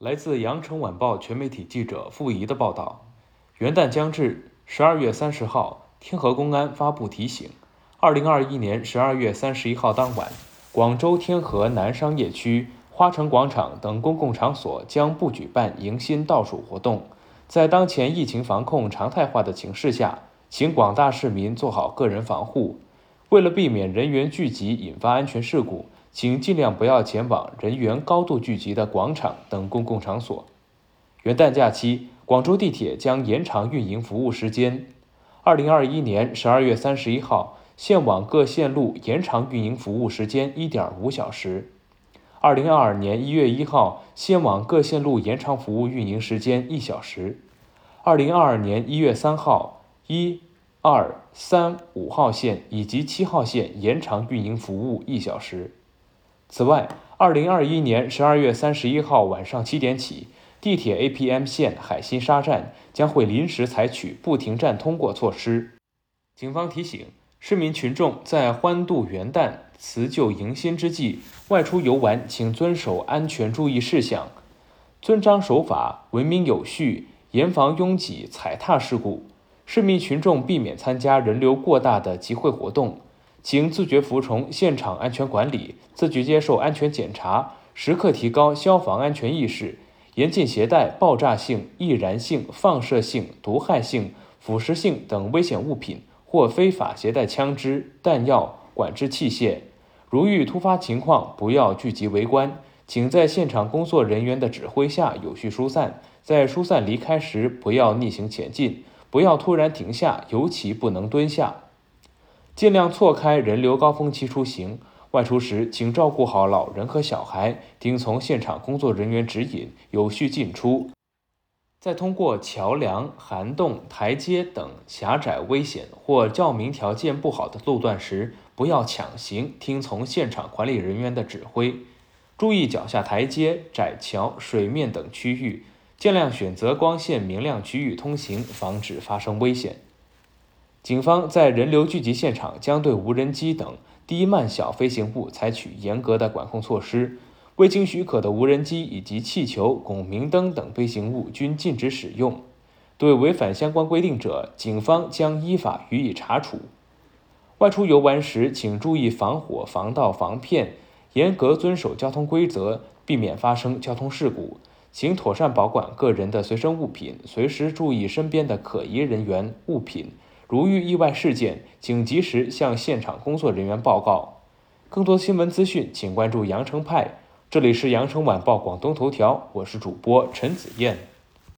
[0.00, 3.04] 来自《羊城晚报》全媒体记者付怡的报道：
[3.58, 7.50] 元旦将至，十二月三十号，天河公安发布提醒：
[7.98, 10.32] 二零二一年十二月三十一号当晚，
[10.72, 17.02] 广州天河南商业区、花城广场等公共场所将不举办迎新倒数活动。
[17.46, 22.80] 在当前疫情防控常态化的形势下，请广大市民做好个人防护。
[23.28, 25.84] 为了避免人员聚集引发安全事故。
[26.12, 30.44] 请尽量不要前往人员高度聚集的广场等公共场所。
[31.22, 34.86] 元旦假期，广州地铁将延长运营服务时间。
[35.42, 41.72] 二零二一年十二月三十一号，线网各线路延长运营服务时间一点五小时。
[42.40, 47.40] 二零二二年一月一号，线网各线路延长服务运营时间一小时。
[48.02, 50.40] 二零二二年一月三号，一、
[50.80, 55.74] 二、三、五号线以及七号线延长运营服务一小时。
[56.52, 60.26] 此外，二零二一年十二月三十一号晚上七点起，
[60.60, 65.70] 地铁 APM 线海心沙站将会临时采取不停站通过措施。
[66.34, 67.06] 警方提醒
[67.38, 74.26] 市民群众，在欢度元旦、辞旧迎新之际，外出游玩，请遵守安全注意事项，
[75.00, 79.24] 遵章守法，文明有序，严防拥挤踩踏事故。
[79.66, 82.98] 市民群众避免参加人流过大的集会活动。
[83.42, 89.78] 请自觉服从现场安全管理，自觉接受安全检查，时刻提高消防安全意识，
[90.14, 99.60] 严禁携带爆炸性、易燃性、放射性、毒害性、腐蚀性等危险物品，或非法携带枪支、弹药、管制器械。
[100.10, 106.02] 如遇突发情况，不要聚集围观，请在现场工作人员的指挥下有序疏散。
[106.22, 111.54] 在疏散离开时，不要逆行前进，不要突然停下，尤其不能蹲下。
[112.60, 114.78] 尽量错开人流高峰期出行，
[115.12, 120.90] 外出时请照顾好老人和小孩，听从现场工作人员指引，有序进出。
[121.80, 131.74] 在通过桥梁、涵洞、台阶等狭窄、危险或照明条件不好的路段时，不要抢行，听从现场管理人员的指挥，
[132.36, 135.64] 注意脚下台阶、窄桥、水面等区域，
[135.96, 139.76] 尽量选择光线明亮区域通行，防止发生危险。
[140.82, 143.76] 警方在人流聚集现场将对无人机等
[144.06, 147.18] 低慢小飞行物采取严格的管控措施，
[147.56, 152.40] 未经许可的无人机以及气球、拱明灯等飞行物均禁止使用。
[152.96, 156.58] 对违反相关规定者，警方将依法予以查处。
[157.58, 160.74] 外出游玩时，请注意防火、防盗、防骗，
[161.12, 164.56] 严格遵守交通规则，避免发生交通事故。
[164.90, 170.12] 请妥善保管个人的随身物品，随时注意身边的可疑人员、物品。
[170.50, 174.40] 如遇意外事件，请及时向现场工作人员报告。
[174.88, 177.20] 更多新闻资讯，请关注羊城派。
[177.48, 180.98] 这里是羊城晚报广东头条，我是主播陈子燕。